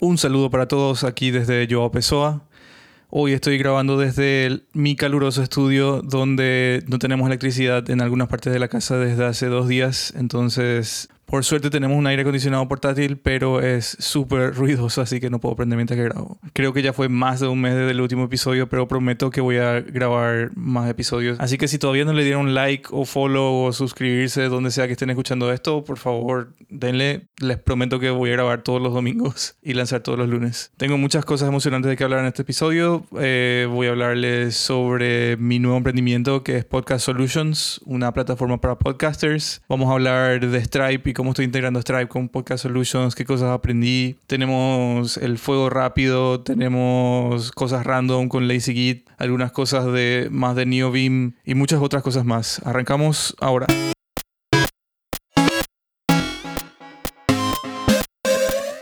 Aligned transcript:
Un 0.00 0.16
saludo 0.16 0.48
para 0.48 0.68
todos 0.68 1.02
aquí 1.02 1.32
desde 1.32 1.66
Joao 1.68 1.90
Pessoa. 1.90 2.42
Hoy 3.10 3.32
estoy 3.32 3.58
grabando 3.58 3.98
desde 3.98 4.62
mi 4.72 4.94
caluroso 4.94 5.42
estudio 5.42 6.02
donde 6.02 6.84
no 6.86 7.00
tenemos 7.00 7.26
electricidad 7.26 7.90
en 7.90 8.00
algunas 8.00 8.28
partes 8.28 8.52
de 8.52 8.60
la 8.60 8.68
casa 8.68 8.96
desde 8.96 9.24
hace 9.24 9.46
dos 9.46 9.66
días, 9.66 10.14
entonces 10.16 11.08
por 11.28 11.44
suerte 11.44 11.68
tenemos 11.68 11.98
un 11.98 12.06
aire 12.06 12.22
acondicionado 12.22 12.66
portátil, 12.68 13.18
pero 13.18 13.60
es 13.60 13.98
súper 14.00 14.54
ruidoso, 14.54 15.02
así 15.02 15.20
que 15.20 15.28
no 15.28 15.40
puedo 15.40 15.54
prender 15.56 15.76
mientras 15.76 15.98
que 15.98 16.04
grabo. 16.04 16.38
Creo 16.54 16.72
que 16.72 16.80
ya 16.80 16.94
fue 16.94 17.10
más 17.10 17.40
de 17.40 17.48
un 17.48 17.60
mes 17.60 17.74
desde 17.74 17.90
el 17.90 18.00
último 18.00 18.24
episodio, 18.24 18.70
pero 18.70 18.88
prometo 18.88 19.30
que 19.30 19.42
voy 19.42 19.58
a 19.58 19.80
grabar 19.80 20.52
más 20.56 20.88
episodios. 20.88 21.38
Así 21.38 21.58
que 21.58 21.68
si 21.68 21.78
todavía 21.78 22.06
no 22.06 22.14
le 22.14 22.24
dieron 22.24 22.54
like 22.54 22.88
o 22.92 23.04
follow 23.04 23.66
o 23.66 23.72
suscribirse 23.74 24.44
donde 24.44 24.70
sea 24.70 24.86
que 24.86 24.92
estén 24.92 25.10
escuchando 25.10 25.52
esto, 25.52 25.84
por 25.84 25.98
favor 25.98 26.54
denle. 26.70 27.28
Les 27.40 27.58
prometo 27.58 28.00
que 28.00 28.08
voy 28.08 28.30
a 28.30 28.32
grabar 28.32 28.62
todos 28.62 28.80
los 28.80 28.94
domingos 28.94 29.56
y 29.62 29.74
lanzar 29.74 30.00
todos 30.00 30.18
los 30.18 30.30
lunes. 30.30 30.72
Tengo 30.78 30.96
muchas 30.96 31.26
cosas 31.26 31.48
emocionantes 31.48 31.90
de 31.90 31.96
que 31.96 32.04
hablar 32.04 32.20
en 32.20 32.26
este 32.26 32.40
episodio. 32.40 33.04
Eh, 33.20 33.68
voy 33.70 33.86
a 33.86 33.90
hablarles 33.90 34.56
sobre 34.56 35.36
mi 35.36 35.58
nuevo 35.58 35.76
emprendimiento 35.76 36.42
que 36.42 36.56
es 36.56 36.64
Podcast 36.64 37.04
Solutions, 37.04 37.82
una 37.84 38.14
plataforma 38.14 38.62
para 38.62 38.78
podcasters. 38.78 39.60
Vamos 39.68 39.90
a 39.90 39.92
hablar 39.92 40.40
de 40.40 40.64
Stripe 40.64 41.10
y 41.10 41.17
cómo 41.18 41.32
estoy 41.32 41.46
integrando 41.46 41.82
Stripe 41.82 42.06
con 42.06 42.28
Podcast 42.28 42.62
Solutions, 42.62 43.16
qué 43.16 43.24
cosas 43.24 43.50
aprendí. 43.50 44.20
Tenemos 44.28 45.16
el 45.16 45.38
fuego 45.38 45.68
rápido, 45.68 46.42
tenemos 46.42 47.50
cosas 47.50 47.84
random 47.84 48.28
con 48.28 48.46
LazyGit, 48.46 49.10
algunas 49.18 49.50
cosas 49.50 49.86
de 49.86 50.28
más 50.30 50.54
de 50.54 50.66
NeoBeam 50.66 51.34
y 51.44 51.54
muchas 51.56 51.82
otras 51.82 52.04
cosas 52.04 52.24
más. 52.24 52.62
Arrancamos 52.64 53.34
ahora. 53.40 53.66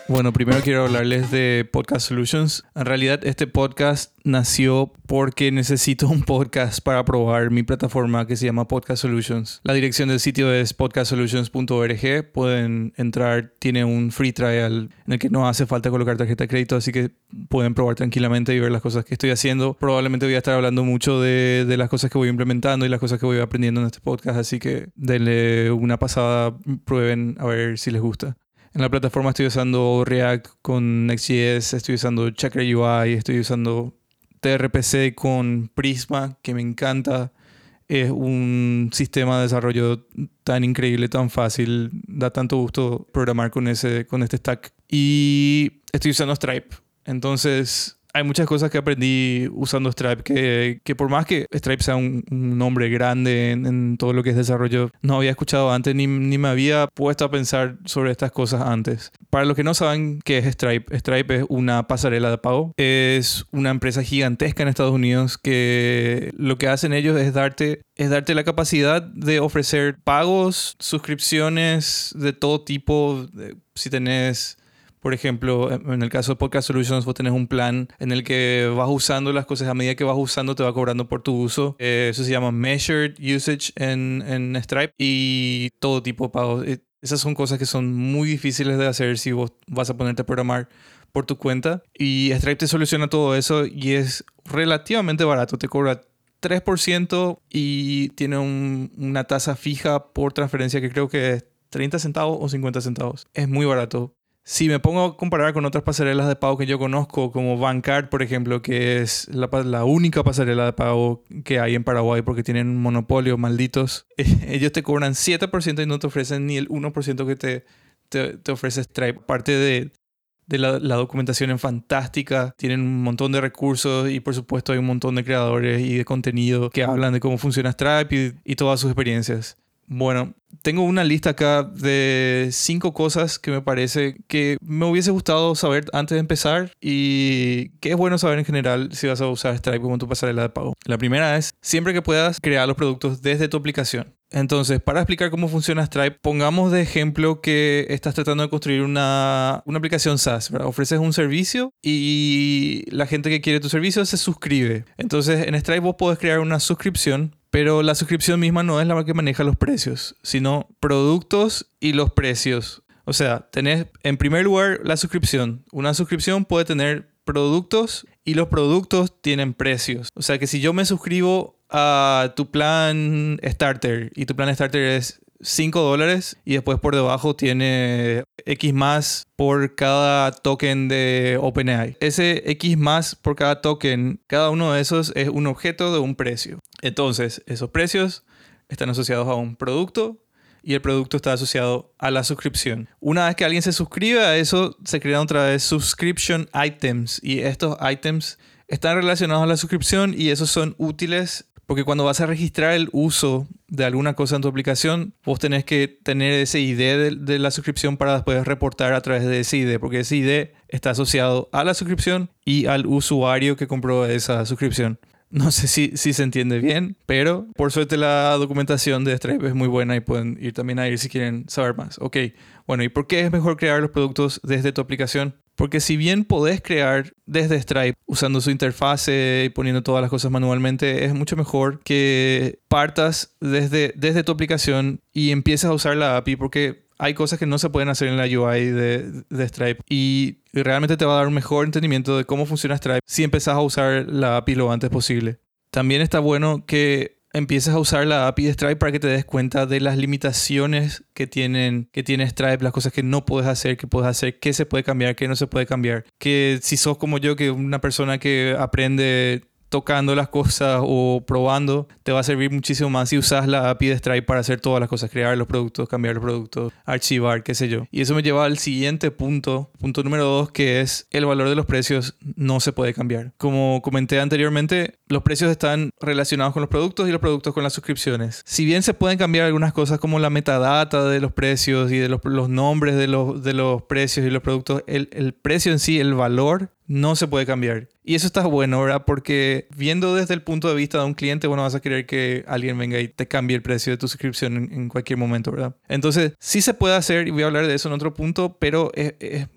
Bueno, 0.08 0.32
primero 0.32 0.60
quiero 0.62 0.84
hablarles 0.84 1.32
de 1.32 1.68
Podcast 1.68 2.08
Solutions. 2.08 2.62
En 2.76 2.84
realidad 2.84 3.26
este 3.26 3.48
podcast 3.48 4.16
nació 4.22 4.92
porque 5.06 5.50
necesito 5.50 6.06
un 6.08 6.22
podcast 6.22 6.80
para 6.80 7.04
probar 7.04 7.50
mi 7.50 7.64
plataforma 7.64 8.24
que 8.24 8.36
se 8.36 8.46
llama 8.46 8.68
Podcast 8.68 9.02
Solutions. 9.02 9.60
La 9.64 9.74
dirección 9.74 10.08
del 10.08 10.20
sitio 10.20 10.52
es 10.52 10.74
podcastsolutions.org. 10.74 12.32
Pueden 12.32 12.92
entrar, 12.96 13.52
tiene 13.58 13.84
un 13.84 14.12
free 14.12 14.32
trial 14.32 14.90
en 15.08 15.12
el 15.12 15.18
que 15.18 15.28
no 15.28 15.48
hace 15.48 15.66
falta 15.66 15.90
colocar 15.90 16.16
tarjeta 16.16 16.44
de 16.44 16.48
crédito, 16.48 16.76
así 16.76 16.92
que 16.92 17.10
pueden 17.48 17.74
probar 17.74 17.96
tranquilamente 17.96 18.54
y 18.54 18.60
ver 18.60 18.70
las 18.70 18.82
cosas 18.82 19.04
que 19.04 19.14
estoy 19.14 19.30
haciendo. 19.30 19.74
Probablemente 19.74 20.24
voy 20.26 20.36
a 20.36 20.38
estar 20.38 20.54
hablando 20.54 20.84
mucho 20.84 21.20
de, 21.20 21.64
de 21.66 21.76
las 21.76 21.88
cosas 21.90 22.12
que 22.12 22.18
voy 22.18 22.28
implementando 22.28 22.86
y 22.86 22.88
las 22.88 23.00
cosas 23.00 23.18
que 23.18 23.26
voy 23.26 23.40
aprendiendo 23.40 23.80
en 23.80 23.86
este 23.86 23.98
podcast, 24.00 24.38
así 24.38 24.60
que 24.60 24.88
denle 24.94 25.72
una 25.72 25.98
pasada, 25.98 26.56
prueben 26.84 27.36
a 27.40 27.46
ver 27.46 27.76
si 27.76 27.90
les 27.90 28.00
gusta. 28.00 28.36
En 28.76 28.82
la 28.82 28.90
plataforma 28.90 29.30
estoy 29.30 29.46
usando 29.46 30.04
React 30.04 30.48
con 30.60 31.06
Next.js, 31.06 31.72
estoy 31.72 31.94
usando 31.94 32.28
Chakra 32.28 32.62
UI, 32.62 33.14
estoy 33.14 33.40
usando 33.40 33.94
TRPC 34.40 35.14
con 35.14 35.70
Prisma, 35.74 36.36
que 36.42 36.52
me 36.52 36.60
encanta. 36.60 37.32
Es 37.88 38.10
un 38.10 38.90
sistema 38.92 39.38
de 39.38 39.44
desarrollo 39.44 40.06
tan 40.44 40.62
increíble, 40.62 41.08
tan 41.08 41.30
fácil, 41.30 41.88
da 42.06 42.28
tanto 42.28 42.58
gusto 42.58 43.08
programar 43.14 43.50
con, 43.50 43.66
ese, 43.66 44.06
con 44.06 44.22
este 44.22 44.36
stack. 44.36 44.74
Y 44.90 45.80
estoy 45.90 46.10
usando 46.10 46.36
Stripe. 46.36 46.76
Entonces, 47.06 47.95
hay 48.16 48.24
muchas 48.24 48.46
cosas 48.46 48.70
que 48.70 48.78
aprendí 48.78 49.46
usando 49.52 49.92
Stripe, 49.92 50.22
que, 50.22 50.80
que 50.82 50.96
por 50.96 51.10
más 51.10 51.26
que 51.26 51.46
Stripe 51.54 51.82
sea 51.82 51.96
un, 51.96 52.24
nombre 52.30 52.88
grande 52.88 53.50
en, 53.50 53.96
todo 53.98 54.14
lo 54.14 54.22
que 54.22 54.30
es 54.30 54.36
desarrollo, 54.36 54.90
no 55.02 55.16
había 55.16 55.30
escuchado 55.30 55.70
antes 55.70 55.94
ni, 55.94 56.06
ni, 56.06 56.38
me 56.38 56.48
había 56.48 56.86
puesto 56.94 57.26
a 57.26 57.30
pensar 57.30 57.76
sobre 57.84 58.10
estas 58.10 58.32
cosas 58.32 58.62
antes. 58.62 59.12
Para 59.28 59.44
los 59.44 59.54
que 59.54 59.64
no 59.64 59.74
saben 59.74 60.20
qué 60.24 60.38
es 60.38 60.46
Stripe, 60.46 60.98
Stripe 60.98 61.36
es 61.36 61.44
una 61.50 61.86
pasarela 61.86 62.30
de 62.30 62.38
pago. 62.38 62.72
Es 62.78 63.44
una 63.52 63.68
empresa 63.68 64.02
gigantesca 64.02 64.62
en 64.62 64.70
Estados 64.70 64.94
Unidos 64.94 65.36
que 65.36 66.32
lo 66.36 66.56
que 66.56 66.68
hacen 66.68 66.94
ellos 66.94 67.20
es 67.20 67.34
darte, 67.34 67.82
es 67.96 68.08
darte 68.08 68.34
la 68.34 68.44
capacidad 68.44 69.02
de 69.02 69.40
ofrecer 69.40 69.98
pagos, 70.02 70.76
suscripciones 70.78 72.14
de 72.16 72.32
todo 72.32 72.64
tipo. 72.64 73.26
Si 73.74 73.90
tenés 73.90 74.56
por 75.06 75.14
ejemplo, 75.14 75.70
en 75.70 76.02
el 76.02 76.10
caso 76.10 76.32
de 76.32 76.36
Podcast 76.36 76.66
Solutions, 76.66 77.04
vos 77.04 77.14
tenés 77.14 77.32
un 77.32 77.46
plan 77.46 77.86
en 78.00 78.10
el 78.10 78.24
que 78.24 78.68
vas 78.76 78.88
usando 78.90 79.32
las 79.32 79.46
cosas 79.46 79.68
a 79.68 79.74
medida 79.74 79.94
que 79.94 80.02
vas 80.02 80.16
usando, 80.18 80.56
te 80.56 80.64
va 80.64 80.74
cobrando 80.74 81.08
por 81.08 81.22
tu 81.22 81.32
uso. 81.32 81.76
Eh, 81.78 82.08
eso 82.10 82.24
se 82.24 82.32
llama 82.32 82.50
Measured 82.50 83.14
Usage 83.20 83.70
en, 83.76 84.24
en 84.26 84.60
Stripe 84.60 84.92
y 84.98 85.70
todo 85.78 86.02
tipo 86.02 86.24
de 86.24 86.30
pagos. 86.30 86.66
Eh, 86.66 86.80
esas 87.02 87.20
son 87.20 87.36
cosas 87.36 87.60
que 87.60 87.66
son 87.66 87.94
muy 87.94 88.28
difíciles 88.28 88.78
de 88.78 88.88
hacer 88.88 89.16
si 89.18 89.30
vos 89.30 89.52
vas 89.68 89.90
a 89.90 89.96
ponerte 89.96 90.22
a 90.22 90.26
programar 90.26 90.68
por 91.12 91.24
tu 91.24 91.36
cuenta. 91.36 91.84
Y 91.96 92.32
Stripe 92.34 92.56
te 92.56 92.66
soluciona 92.66 93.06
todo 93.06 93.36
eso 93.36 93.64
y 93.64 93.92
es 93.92 94.24
relativamente 94.44 95.22
barato. 95.22 95.56
Te 95.56 95.68
cobra 95.68 96.00
3% 96.42 97.38
y 97.48 98.08
tiene 98.08 98.38
una 98.38 99.22
tasa 99.22 99.54
fija 99.54 100.08
por 100.12 100.32
transferencia 100.32 100.80
que 100.80 100.90
creo 100.90 101.08
que 101.08 101.34
es 101.34 101.44
30 101.70 102.00
centavos 102.00 102.38
o 102.40 102.48
50 102.48 102.80
centavos. 102.80 103.28
Es 103.34 103.48
muy 103.48 103.66
barato. 103.66 104.15
Si 104.48 104.68
me 104.68 104.78
pongo 104.78 105.04
a 105.04 105.16
comparar 105.16 105.52
con 105.52 105.64
otras 105.64 105.82
pasarelas 105.82 106.28
de 106.28 106.36
pago 106.36 106.56
que 106.56 106.66
yo 106.66 106.78
conozco, 106.78 107.32
como 107.32 107.58
Bancard, 107.58 108.08
por 108.08 108.22
ejemplo, 108.22 108.62
que 108.62 109.00
es 109.00 109.28
la, 109.28 109.84
única 109.84 110.22
pasarela 110.22 110.66
de 110.66 110.72
pago 110.72 111.24
que 111.44 111.58
hay 111.58 111.74
en 111.74 111.82
Paraguay 111.82 112.22
porque 112.22 112.44
tienen 112.44 112.68
un 112.68 112.80
monopolio, 112.80 113.36
malditos, 113.38 114.06
ellos 114.46 114.70
te 114.70 114.84
cobran 114.84 115.14
7% 115.14 115.82
y 115.82 115.86
no 115.86 115.98
te 115.98 116.06
ofrecen 116.06 116.46
ni 116.46 116.58
el 116.58 116.68
1% 116.68 117.26
que 117.26 117.34
te, 117.34 117.64
te, 118.38 118.52
ofrece 118.52 118.84
Stripe. 118.84 119.18
Aparte 119.18 119.50
de, 119.50 119.90
la, 120.46 120.78
documentación 120.78 121.50
en 121.50 121.58
fantástica, 121.58 122.54
tienen 122.56 122.82
un 122.82 123.02
montón 123.02 123.32
de 123.32 123.40
recursos 123.40 124.08
y 124.08 124.20
por 124.20 124.36
supuesto 124.36 124.70
hay 124.70 124.78
un 124.78 124.86
montón 124.86 125.16
de 125.16 125.24
creadores 125.24 125.80
y 125.80 125.96
de 125.96 126.04
contenido 126.04 126.70
que 126.70 126.84
hablan 126.84 127.12
de 127.12 127.18
cómo 127.18 127.36
funciona 127.36 127.72
Stripe 127.72 128.36
y 128.44 128.54
todas 128.54 128.78
sus 128.78 128.92
experiencias. 128.92 129.56
Bueno, 129.86 130.34
tengo 130.62 130.82
una 130.82 131.04
lista 131.04 131.30
acá 131.30 131.62
de 131.62 132.48
cinco 132.50 132.92
cosas 132.92 133.38
que 133.38 133.50
me 133.50 133.62
parece 133.62 134.16
que 134.26 134.56
me 134.60 134.84
hubiese 134.84 135.10
gustado 135.10 135.54
saber 135.54 135.86
antes 135.92 136.16
de 136.16 136.20
empezar 136.20 136.72
y 136.80 137.70
que 137.78 137.90
es 137.90 137.96
bueno 137.96 138.18
saber 138.18 138.38
en 138.38 138.44
general 138.44 138.88
si 138.92 139.06
vas 139.06 139.20
a 139.20 139.28
usar 139.28 139.56
Stripe 139.56 139.80
como 139.80 139.98
tu 139.98 140.08
pasarela 140.08 140.42
de 140.42 140.48
pago. 140.48 140.74
La 140.84 140.98
primera 140.98 141.36
es 141.36 141.52
siempre 141.62 141.92
que 141.92 142.02
puedas 142.02 142.40
crear 142.40 142.66
los 142.66 142.76
productos 142.76 143.22
desde 143.22 143.48
tu 143.48 143.56
aplicación. 143.56 144.14
Entonces, 144.30 144.80
para 144.80 145.00
explicar 145.00 145.30
cómo 145.30 145.46
funciona 145.46 145.86
Stripe, 145.86 146.18
pongamos 146.20 146.72
de 146.72 146.82
ejemplo 146.82 147.40
que 147.40 147.86
estás 147.90 148.14
tratando 148.14 148.42
de 148.42 148.50
construir 148.50 148.82
una, 148.82 149.62
una 149.66 149.78
aplicación 149.78 150.18
SaaS, 150.18 150.50
Ofreces 150.50 150.98
un 150.98 151.12
servicio 151.12 151.72
y 151.80 152.84
la 152.90 153.06
gente 153.06 153.30
que 153.30 153.40
quiere 153.40 153.60
tu 153.60 153.68
servicio 153.68 154.04
se 154.04 154.16
suscribe. 154.16 154.84
Entonces, 154.96 155.46
en 155.46 155.54
Stripe 155.60 155.80
vos 155.80 155.94
podés 155.96 156.18
crear 156.18 156.40
una 156.40 156.58
suscripción 156.58 157.35
pero 157.50 157.82
la 157.82 157.94
suscripción 157.94 158.40
misma 158.40 158.62
no 158.62 158.80
es 158.80 158.86
la 158.86 159.04
que 159.04 159.14
maneja 159.14 159.44
los 159.44 159.56
precios, 159.56 160.16
sino 160.22 160.68
productos 160.80 161.70
y 161.80 161.92
los 161.92 162.12
precios. 162.12 162.82
O 163.04 163.12
sea, 163.12 163.48
tenés 163.50 163.86
en 164.02 164.16
primer 164.16 164.44
lugar 164.44 164.80
la 164.82 164.96
suscripción. 164.96 165.64
Una 165.72 165.94
suscripción 165.94 166.44
puede 166.44 166.64
tener 166.64 167.08
productos 167.24 168.06
y 168.24 168.34
los 168.34 168.48
productos 168.48 169.20
tienen 169.20 169.54
precios. 169.54 170.08
O 170.14 170.22
sea 170.22 170.38
que 170.38 170.46
si 170.46 170.60
yo 170.60 170.72
me 170.72 170.84
suscribo 170.84 171.58
a 171.70 172.32
tu 172.36 172.50
plan 172.50 173.38
starter 173.44 174.12
y 174.14 174.26
tu 174.26 174.34
plan 174.34 174.54
starter 174.54 174.82
es 174.82 175.20
5 175.40 175.80
dólares 175.80 176.36
y 176.44 176.54
después 176.54 176.78
por 176.80 176.94
debajo 176.94 177.36
tiene 177.36 178.24
X 178.44 178.72
más 178.72 179.26
por 179.36 179.74
cada 179.74 180.32
token 180.32 180.88
de 180.88 181.38
OpenAI. 181.40 181.96
Ese 182.00 182.42
X 182.50 182.78
más 182.78 183.14
por 183.14 183.36
cada 183.36 183.60
token, 183.60 184.20
cada 184.26 184.50
uno 184.50 184.72
de 184.72 184.80
esos 184.80 185.12
es 185.14 185.28
un 185.28 185.46
objeto 185.46 185.92
de 185.92 185.98
un 185.98 186.14
precio. 186.14 186.60
Entonces, 186.82 187.42
esos 187.46 187.70
precios 187.70 188.24
están 188.68 188.90
asociados 188.90 189.28
a 189.28 189.34
un 189.34 189.56
producto 189.56 190.18
y 190.62 190.74
el 190.74 190.80
producto 190.80 191.16
está 191.16 191.32
asociado 191.32 191.94
a 191.98 192.10
la 192.10 192.24
suscripción. 192.24 192.88
Una 192.98 193.26
vez 193.26 193.36
que 193.36 193.44
alguien 193.44 193.62
se 193.62 193.72
suscribe 193.72 194.24
a 194.24 194.36
eso, 194.36 194.76
se 194.84 195.00
crean 195.00 195.20
otra 195.20 195.44
vez 195.44 195.62
subscription 195.62 196.48
items 196.52 197.20
y 197.22 197.40
estos 197.40 197.76
items 197.80 198.38
están 198.66 198.96
relacionados 198.96 199.44
a 199.44 199.46
la 199.46 199.56
suscripción 199.56 200.12
y 200.16 200.30
esos 200.30 200.50
son 200.50 200.74
útiles 200.78 201.46
porque 201.66 201.84
cuando 201.84 202.04
vas 202.04 202.20
a 202.20 202.26
registrar 202.26 202.72
el 202.72 202.88
uso 202.92 203.48
de 203.68 203.84
alguna 203.84 204.14
cosa 204.14 204.36
en 204.36 204.42
tu 204.42 204.48
aplicación, 204.48 205.14
vos 205.24 205.40
tenés 205.40 205.64
que 205.64 205.88
tener 205.88 206.32
ese 206.34 206.60
ID 206.60 207.16
de, 207.18 207.38
la 207.38 207.50
suscripción 207.50 207.96
para 207.96 208.14
después 208.14 208.44
reportar 208.46 208.94
a 208.94 209.00
través 209.00 209.24
de 209.24 209.40
ese 209.40 209.58
ID, 209.58 209.78
porque 209.80 210.00
ese 210.00 210.16
ID 210.16 210.48
está 210.68 210.90
asociado 210.90 211.48
a 211.52 211.64
la 211.64 211.74
suscripción 211.74 212.30
y 212.44 212.66
al 212.66 212.86
usuario 212.86 213.56
que 213.56 213.66
compró 213.66 214.06
esa 214.06 214.46
suscripción. 214.46 214.98
No 215.28 215.50
sé 215.50 215.66
si, 215.66 215.90
si 215.96 216.12
se 216.12 216.22
entiende 216.22 216.60
bien, 216.60 216.96
pero 217.04 217.48
por 217.56 217.72
suerte 217.72 217.96
la 217.96 218.36
documentación 218.38 219.04
de 219.04 219.16
Stripe 219.16 219.48
es 219.48 219.54
muy 219.54 219.66
buena 219.66 219.96
y 219.96 220.00
pueden 220.00 220.38
ir 220.40 220.52
también 220.52 220.78
a 220.78 220.88
ir 220.88 221.00
si 221.00 221.08
quieren 221.08 221.48
saber 221.48 221.76
más. 221.76 221.98
Ok, 222.00 222.16
bueno, 222.68 222.84
¿y 222.84 222.88
por 222.88 223.08
qué 223.08 223.22
es 223.22 223.32
mejor 223.32 223.56
crear 223.56 223.82
los 223.82 223.90
productos 223.90 224.40
desde 224.44 224.70
tu 224.70 224.80
aplicación? 224.80 225.34
Porque 225.56 225.80
si 225.80 225.96
bien 225.96 226.24
podés 226.24 226.60
crear 226.60 227.14
desde 227.24 227.60
Stripe 227.60 227.98
usando 228.06 228.40
su 228.40 228.50
interfase 228.50 229.44
y 229.46 229.48
poniendo 229.48 229.82
todas 229.82 230.02
las 230.02 230.10
cosas 230.10 230.30
manualmente, 230.30 231.04
es 231.04 231.14
mucho 231.14 231.34
mejor 231.34 231.80
que 231.82 232.60
partas 232.68 233.34
desde, 233.40 233.92
desde 233.96 234.22
tu 234.22 234.32
aplicación 234.32 235.00
y 235.12 235.30
empieces 235.30 235.68
a 235.68 235.72
usar 235.72 235.96
la 235.96 236.18
API 236.18 236.36
porque 236.36 236.86
hay 236.98 237.14
cosas 237.14 237.38
que 237.38 237.46
no 237.46 237.58
se 237.58 237.70
pueden 237.70 237.88
hacer 237.88 238.08
en 238.08 238.16
la 238.16 238.24
UI 238.24 238.66
de, 238.66 239.24
de 239.28 239.48
Stripe 239.48 239.82
y 239.88 240.38
realmente 240.52 240.96
te 240.96 241.04
va 241.04 241.14
a 241.14 241.16
dar 241.16 241.28
un 241.28 241.34
mejor 241.34 241.64
entendimiento 241.64 242.16
de 242.16 242.24
cómo 242.24 242.46
funciona 242.46 242.76
Stripe 242.76 243.00
si 243.06 243.24
empezás 243.24 243.54
a 243.54 243.60
usar 243.60 244.06
la 244.08 244.36
API 244.36 244.54
lo 244.54 244.70
antes 244.70 244.90
posible. 244.90 245.38
También 245.70 246.00
está 246.00 246.20
bueno 246.20 246.64
que 246.66 247.15
empieces 247.36 247.74
a 247.74 247.78
usar 247.78 248.06
la 248.06 248.28
API 248.28 248.46
de 248.46 248.52
Stripe 248.52 248.76
para 248.76 248.92
que 248.92 249.00
te 249.00 249.08
des 249.08 249.24
cuenta 249.24 249.66
de 249.66 249.80
las 249.80 249.96
limitaciones 249.98 251.04
que, 251.14 251.26
tienen, 251.26 251.88
que 251.92 252.02
tiene 252.02 252.28
Stripe, 252.28 252.64
las 252.64 252.72
cosas 252.72 252.92
que 252.92 253.02
no 253.02 253.24
puedes 253.26 253.48
hacer, 253.48 253.76
que 253.76 253.86
puedes 253.86 254.08
hacer, 254.08 254.38
qué 254.38 254.52
se 254.52 254.66
puede 254.66 254.84
cambiar, 254.84 255.16
qué 255.16 255.28
no 255.28 255.36
se 255.36 255.46
puede 255.46 255.66
cambiar. 255.66 256.04
Que 256.18 256.58
si 256.62 256.76
sos 256.76 256.98
como 256.98 257.18
yo, 257.18 257.36
que 257.36 257.50
una 257.50 257.80
persona 257.80 258.18
que 258.18 258.56
aprende 258.58 259.44
tocando 259.76 260.14
las 260.14 260.30
cosas 260.30 260.80
o 260.82 261.22
probando, 261.26 261.86
te 262.02 262.10
va 262.10 262.20
a 262.20 262.22
servir 262.22 262.50
muchísimo 262.50 262.88
más 262.88 263.10
si 263.10 263.18
usas 263.18 263.46
la 263.46 263.68
API 263.68 263.88
de 263.88 263.98
Stripe 263.98 264.22
para 264.22 264.40
hacer 264.40 264.58
todas 264.58 264.80
las 264.80 264.88
cosas, 264.88 265.10
crear 265.10 265.36
los 265.36 265.46
productos, 265.46 265.86
cambiar 265.86 266.14
los 266.14 266.24
productos, 266.24 266.72
archivar, 266.86 267.42
qué 267.42 267.54
sé 267.54 267.68
yo. 267.68 267.86
Y 267.90 268.00
eso 268.00 268.14
me 268.14 268.22
lleva 268.22 268.46
al 268.46 268.56
siguiente 268.56 269.10
punto, 269.10 269.70
punto 269.78 270.02
número 270.02 270.24
dos, 270.24 270.50
que 270.50 270.80
es 270.80 271.06
el 271.10 271.26
valor 271.26 271.50
de 271.50 271.56
los 271.56 271.66
precios 271.66 272.16
no 272.36 272.58
se 272.60 272.72
puede 272.72 272.94
cambiar. 272.94 273.34
Como 273.36 273.82
comenté 273.82 274.18
anteriormente, 274.18 274.98
los 275.08 275.22
precios 275.22 275.50
están 275.50 275.90
relacionados 276.00 276.54
con 276.54 276.62
los 276.62 276.70
productos 276.70 277.06
y 277.06 277.12
los 277.12 277.20
productos 277.20 277.52
con 277.52 277.62
las 277.62 277.74
suscripciones. 277.74 278.40
Si 278.46 278.64
bien 278.64 278.82
se 278.82 278.94
pueden 278.94 279.18
cambiar 279.18 279.44
algunas 279.44 279.74
cosas 279.74 279.98
como 279.98 280.18
la 280.18 280.30
metadata 280.30 281.04
de 281.04 281.20
los 281.20 281.32
precios 281.32 281.92
y 281.92 281.98
de 281.98 282.08
los, 282.08 282.22
nombres 282.48 282.96
de 282.96 283.08
los, 283.08 283.42
de 283.42 283.52
los 283.52 283.82
precios 283.82 284.24
y 284.24 284.30
los 284.30 284.42
productos, 284.42 284.84
el, 284.86 285.10
el 285.12 285.34
precio 285.34 285.70
en 285.70 285.80
sí, 285.80 286.00
el 286.00 286.14
valor, 286.14 286.70
no 286.86 287.16
se 287.16 287.26
puede 287.26 287.46
cambiar. 287.46 287.88
Y 288.04 288.14
eso 288.14 288.26
está 288.26 288.46
bueno, 288.46 288.80
¿verdad? 288.80 289.04
Porque 289.04 289.66
viendo 289.76 290.14
desde 290.14 290.34
el 290.34 290.42
punto 290.42 290.68
de 290.68 290.74
vista 290.74 290.98
de 290.98 291.04
un 291.04 291.14
cliente, 291.14 291.46
bueno, 291.46 291.62
vas 291.62 291.74
a 291.74 291.80
querer 291.80 292.06
que 292.06 292.44
alguien 292.46 292.78
venga 292.78 293.00
y 293.00 293.08
te 293.08 293.26
cambie 293.26 293.56
el 293.56 293.62
precio 293.62 293.92
de 293.92 293.96
tu 293.96 294.08
suscripción 294.08 294.56
en, 294.56 294.88
cualquier 294.88 295.18
momento, 295.18 295.50
¿verdad? 295.50 295.74
Entonces, 295.88 296.32
sí 296.38 296.60
se 296.60 296.74
puede 296.74 296.94
hacer, 296.94 297.26
y 297.26 297.30
voy 297.30 297.42
a 297.42 297.46
hablar 297.46 297.66
de 297.66 297.74
eso 297.74 297.88
en 297.88 297.94
otro 297.94 298.14
punto, 298.14 298.56
pero 298.58 298.92
es, 298.94 299.14
es, 299.18 299.48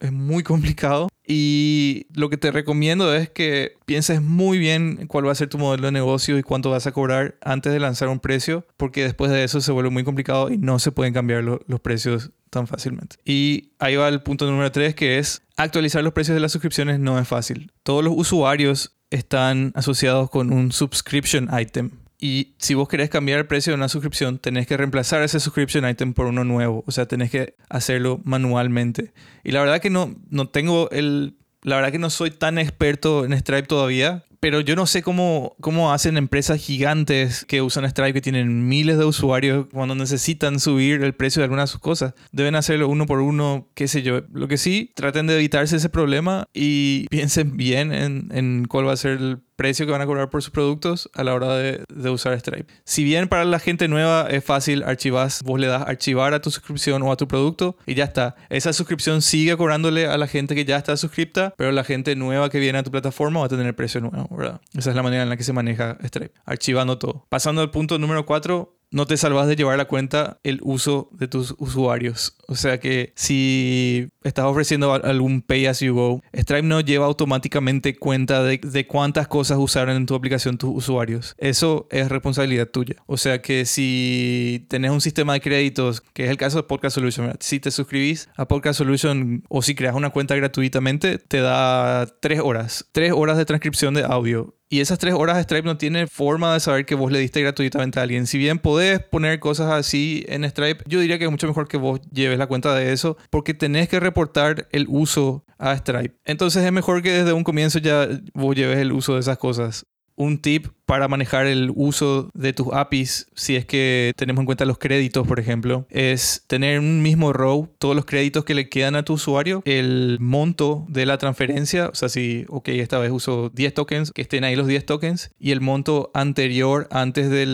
es 0.00 0.12
muy 0.12 0.42
complicado. 0.42 1.08
Y 1.34 2.08
lo 2.12 2.28
que 2.28 2.36
te 2.36 2.50
recomiendo 2.50 3.14
es 3.14 3.30
que 3.30 3.76
pienses 3.86 4.20
muy 4.20 4.58
bien 4.58 5.06
cuál 5.06 5.26
va 5.26 5.32
a 5.32 5.34
ser 5.34 5.48
tu 5.48 5.56
modelo 5.56 5.86
de 5.86 5.92
negocio 5.92 6.36
y 6.36 6.42
cuánto 6.42 6.68
vas 6.68 6.86
a 6.86 6.92
cobrar 6.92 7.36
antes 7.40 7.72
de 7.72 7.80
lanzar 7.80 8.08
un 8.08 8.20
precio, 8.20 8.66
porque 8.76 9.04
después 9.04 9.30
de 9.30 9.42
eso 9.42 9.62
se 9.62 9.72
vuelve 9.72 9.88
muy 9.88 10.04
complicado 10.04 10.50
y 10.50 10.58
no 10.58 10.78
se 10.78 10.92
pueden 10.92 11.14
cambiar 11.14 11.42
los 11.42 11.80
precios 11.80 12.32
tan 12.50 12.66
fácilmente. 12.66 13.16
Y 13.24 13.70
ahí 13.78 13.96
va 13.96 14.08
el 14.08 14.20
punto 14.20 14.44
número 14.44 14.70
3, 14.70 14.94
que 14.94 15.18
es 15.18 15.40
actualizar 15.56 16.04
los 16.04 16.12
precios 16.12 16.34
de 16.34 16.40
las 16.40 16.52
suscripciones 16.52 17.00
no 17.00 17.18
es 17.18 17.26
fácil. 17.26 17.72
Todos 17.82 18.04
los 18.04 18.12
usuarios 18.14 18.94
están 19.08 19.72
asociados 19.74 20.28
con 20.28 20.52
un 20.52 20.70
subscription 20.70 21.48
item. 21.58 21.92
Y 22.24 22.54
si 22.58 22.74
vos 22.74 22.86
querés 22.86 23.10
cambiar 23.10 23.40
el 23.40 23.48
precio 23.48 23.72
de 23.72 23.74
una 23.74 23.88
suscripción, 23.88 24.38
tenés 24.38 24.68
que 24.68 24.76
reemplazar 24.76 25.22
ese 25.22 25.40
subscription 25.40 25.88
item 25.88 26.14
por 26.14 26.26
uno 26.26 26.44
nuevo. 26.44 26.84
O 26.86 26.92
sea, 26.92 27.06
tenés 27.06 27.32
que 27.32 27.56
hacerlo 27.68 28.20
manualmente. 28.22 29.12
Y 29.42 29.50
la 29.50 29.58
verdad 29.58 29.80
que 29.80 29.90
no, 29.90 30.14
no 30.30 30.48
tengo 30.48 30.88
el... 30.92 31.34
La 31.62 31.74
verdad 31.74 31.90
que 31.90 31.98
no 31.98 32.10
soy 32.10 32.30
tan 32.30 32.58
experto 32.58 33.24
en 33.24 33.36
Stripe 33.36 33.66
todavía 33.66 34.24
pero 34.42 34.60
yo 34.60 34.74
no 34.74 34.86
sé 34.86 35.02
cómo, 35.04 35.54
cómo 35.60 35.92
hacen 35.92 36.16
empresas 36.16 36.60
gigantes 36.60 37.44
que 37.44 37.62
usan 37.62 37.88
Stripe, 37.88 38.12
que 38.12 38.20
tienen 38.20 38.66
miles 38.66 38.98
de 38.98 39.04
usuarios, 39.04 39.66
cuando 39.72 39.94
necesitan 39.94 40.58
subir 40.58 41.04
el 41.04 41.14
precio 41.14 41.38
de 41.38 41.44
algunas 41.44 41.68
de 41.68 41.72
sus 41.74 41.80
cosas. 41.80 42.14
Deben 42.32 42.56
hacerlo 42.56 42.88
uno 42.88 43.06
por 43.06 43.20
uno, 43.20 43.68
qué 43.74 43.86
sé 43.86 44.02
yo. 44.02 44.22
Lo 44.32 44.48
que 44.48 44.56
sí, 44.56 44.90
traten 44.96 45.28
de 45.28 45.36
evitarse 45.36 45.76
ese 45.76 45.88
problema 45.90 46.48
y 46.52 47.06
piensen 47.10 47.56
bien 47.56 47.92
en, 47.92 48.30
en 48.32 48.64
cuál 48.64 48.88
va 48.88 48.94
a 48.94 48.96
ser 48.96 49.12
el 49.12 49.38
precio 49.62 49.86
que 49.86 49.92
van 49.92 50.00
a 50.00 50.06
cobrar 50.06 50.28
por 50.28 50.42
sus 50.42 50.50
productos 50.50 51.08
a 51.14 51.22
la 51.22 51.34
hora 51.34 51.56
de, 51.56 51.84
de, 51.88 52.10
usar 52.10 52.36
Stripe. 52.36 52.72
Si 52.84 53.04
bien 53.04 53.28
para 53.28 53.44
la 53.44 53.60
gente 53.60 53.86
nueva 53.86 54.26
es 54.28 54.44
fácil, 54.44 54.82
archivas, 54.82 55.40
vos 55.44 55.60
le 55.60 55.68
das 55.68 55.86
archivar 55.86 56.34
a 56.34 56.40
tu 56.40 56.50
suscripción 56.50 57.00
o 57.02 57.12
a 57.12 57.16
tu 57.16 57.28
producto 57.28 57.76
y 57.86 57.94
ya 57.94 58.02
está. 58.02 58.34
Esa 58.48 58.72
suscripción 58.72 59.22
sigue 59.22 59.56
cobrándole 59.56 60.06
a 60.06 60.18
la 60.18 60.26
gente 60.26 60.56
que 60.56 60.64
ya 60.64 60.78
está 60.78 60.96
suscripta, 60.96 61.54
pero 61.56 61.70
la 61.70 61.84
gente 61.84 62.16
nueva 62.16 62.50
que 62.50 62.58
viene 62.58 62.80
a 62.80 62.82
tu 62.82 62.90
plataforma 62.90 63.38
va 63.38 63.46
a 63.46 63.48
tener 63.50 63.72
precio 63.76 64.00
nuevo, 64.00 64.31
Esa 64.74 64.90
es 64.90 64.96
la 64.96 65.02
manera 65.02 65.22
en 65.22 65.28
la 65.28 65.36
que 65.36 65.44
se 65.44 65.52
maneja 65.52 65.98
Stripe, 66.02 66.34
archivando 66.44 66.98
todo. 66.98 67.26
Pasando 67.28 67.60
al 67.60 67.70
punto 67.70 67.98
número 67.98 68.26
4, 68.26 68.76
no 68.92 69.06
te 69.06 69.16
salvas 69.16 69.48
de 69.48 69.56
llevar 69.56 69.74
a 69.74 69.78
la 69.78 69.86
cuenta 69.86 70.38
el 70.44 70.60
uso 70.62 71.08
de 71.12 71.26
tus 71.26 71.54
usuarios. 71.58 72.36
O 72.46 72.54
sea 72.54 72.78
que 72.78 73.12
si 73.16 74.10
estás 74.22 74.44
ofreciendo 74.44 74.92
algún 74.92 75.40
pay 75.42 75.66
as 75.66 75.80
you 75.80 75.94
go, 75.94 76.22
Stripe 76.34 76.62
no 76.62 76.80
lleva 76.80 77.06
automáticamente 77.06 77.96
cuenta 77.96 78.42
de, 78.42 78.86
cuántas 78.86 79.26
cosas 79.26 79.58
usaron 79.58 79.96
en 79.96 80.06
tu 80.06 80.14
aplicación 80.14 80.58
tus 80.58 80.70
usuarios. 80.74 81.34
Eso 81.38 81.88
es 81.90 82.08
responsabilidad 82.08 82.68
tuya. 82.68 82.96
O 83.06 83.16
sea 83.16 83.40
que 83.40 83.64
si 83.64 84.66
tenés 84.68 84.90
un 84.90 85.00
sistema 85.00 85.32
de 85.32 85.40
créditos, 85.40 86.02
que 86.12 86.24
es 86.24 86.30
el 86.30 86.36
caso 86.36 86.58
de 86.58 86.64
Podcast 86.64 86.94
Solution, 86.94 87.34
si 87.40 87.60
te 87.60 87.70
suscribís 87.70 88.28
a 88.36 88.46
Podcast 88.46 88.78
Solution 88.78 89.42
o 89.48 89.62
si 89.62 89.74
creas 89.74 89.94
una 89.94 90.10
cuenta 90.10 90.36
gratuitamente, 90.36 91.18
te 91.18 91.40
da 91.40 92.06
tres 92.20 92.40
horas. 92.40 92.86
Tres 92.92 93.12
horas 93.12 93.38
de 93.38 93.46
transcripción 93.46 93.94
de 93.94 94.04
audio 94.04 94.54
y 94.72 94.80
esas 94.80 94.98
tres 94.98 95.12
horas 95.12 95.42
Stripe 95.42 95.66
no 95.66 95.76
tiene 95.76 96.06
forma 96.06 96.54
de 96.54 96.58
saber 96.58 96.86
que 96.86 96.94
vos 96.94 97.12
le 97.12 97.18
diste 97.18 97.42
gratuitamente 97.42 98.00
a 98.00 98.04
alguien. 98.04 98.26
Si 98.26 98.38
bien 98.38 98.58
podés 98.58 99.00
poner 99.00 99.38
cosas 99.38 99.70
así 99.70 100.24
en 100.28 100.48
Stripe, 100.48 100.82
yo 100.86 100.98
diría 100.98 101.18
que 101.18 101.26
es 101.26 101.30
mucho 101.30 101.46
mejor 101.46 101.68
que 101.68 101.76
vos 101.76 102.00
lleves 102.10 102.38
la 102.38 102.46
cuenta 102.46 102.74
de 102.74 102.90
eso 102.90 103.18
porque 103.28 103.52
tenés 103.52 103.90
que 103.90 104.00
reportar 104.00 104.68
el 104.72 104.86
uso 104.88 105.44
a 105.58 105.76
Stripe. 105.76 106.16
Entonces 106.24 106.64
es 106.64 106.72
mejor 106.72 107.02
que 107.02 107.12
desde 107.12 107.34
un 107.34 107.44
comienzo 107.44 107.80
ya 107.80 108.08
vos 108.32 108.56
lleves 108.56 108.78
el 108.78 108.92
uso 108.92 109.12
de 109.12 109.20
esas 109.20 109.36
cosas. 109.36 109.84
Un 110.16 110.40
tip 110.40 110.68
para 110.92 111.08
manejar 111.08 111.46
el 111.46 111.72
uso 111.74 112.28
de 112.34 112.52
tus 112.52 112.66
APIs, 112.70 113.26
si 113.34 113.56
es 113.56 113.64
que 113.64 114.12
tenemos 114.14 114.42
en 114.42 114.44
cuenta 114.44 114.66
los 114.66 114.76
créditos, 114.76 115.26
por 115.26 115.40
ejemplo, 115.40 115.86
es 115.88 116.44
tener 116.48 116.80
un 116.80 117.00
mismo 117.00 117.32
row, 117.32 117.70
todos 117.78 117.96
los 117.96 118.04
créditos 118.04 118.44
que 118.44 118.52
le 118.52 118.68
quedan 118.68 118.94
a 118.96 119.02
tu 119.02 119.14
usuario, 119.14 119.62
el 119.64 120.18
monto 120.20 120.84
de 120.90 121.06
la 121.06 121.16
transferencia, 121.16 121.88
o 121.88 121.94
sea, 121.94 122.10
si, 122.10 122.44
ok, 122.50 122.68
esta 122.68 122.98
vez 122.98 123.10
uso 123.10 123.50
10 123.54 123.72
tokens, 123.72 124.12
que 124.12 124.20
estén 124.20 124.44
ahí 124.44 124.54
los 124.54 124.66
10 124.66 124.84
tokens, 124.84 125.30
y 125.40 125.52
el 125.52 125.62
monto 125.62 126.10
anterior 126.12 126.88
antes 126.90 127.30
de 127.30 127.46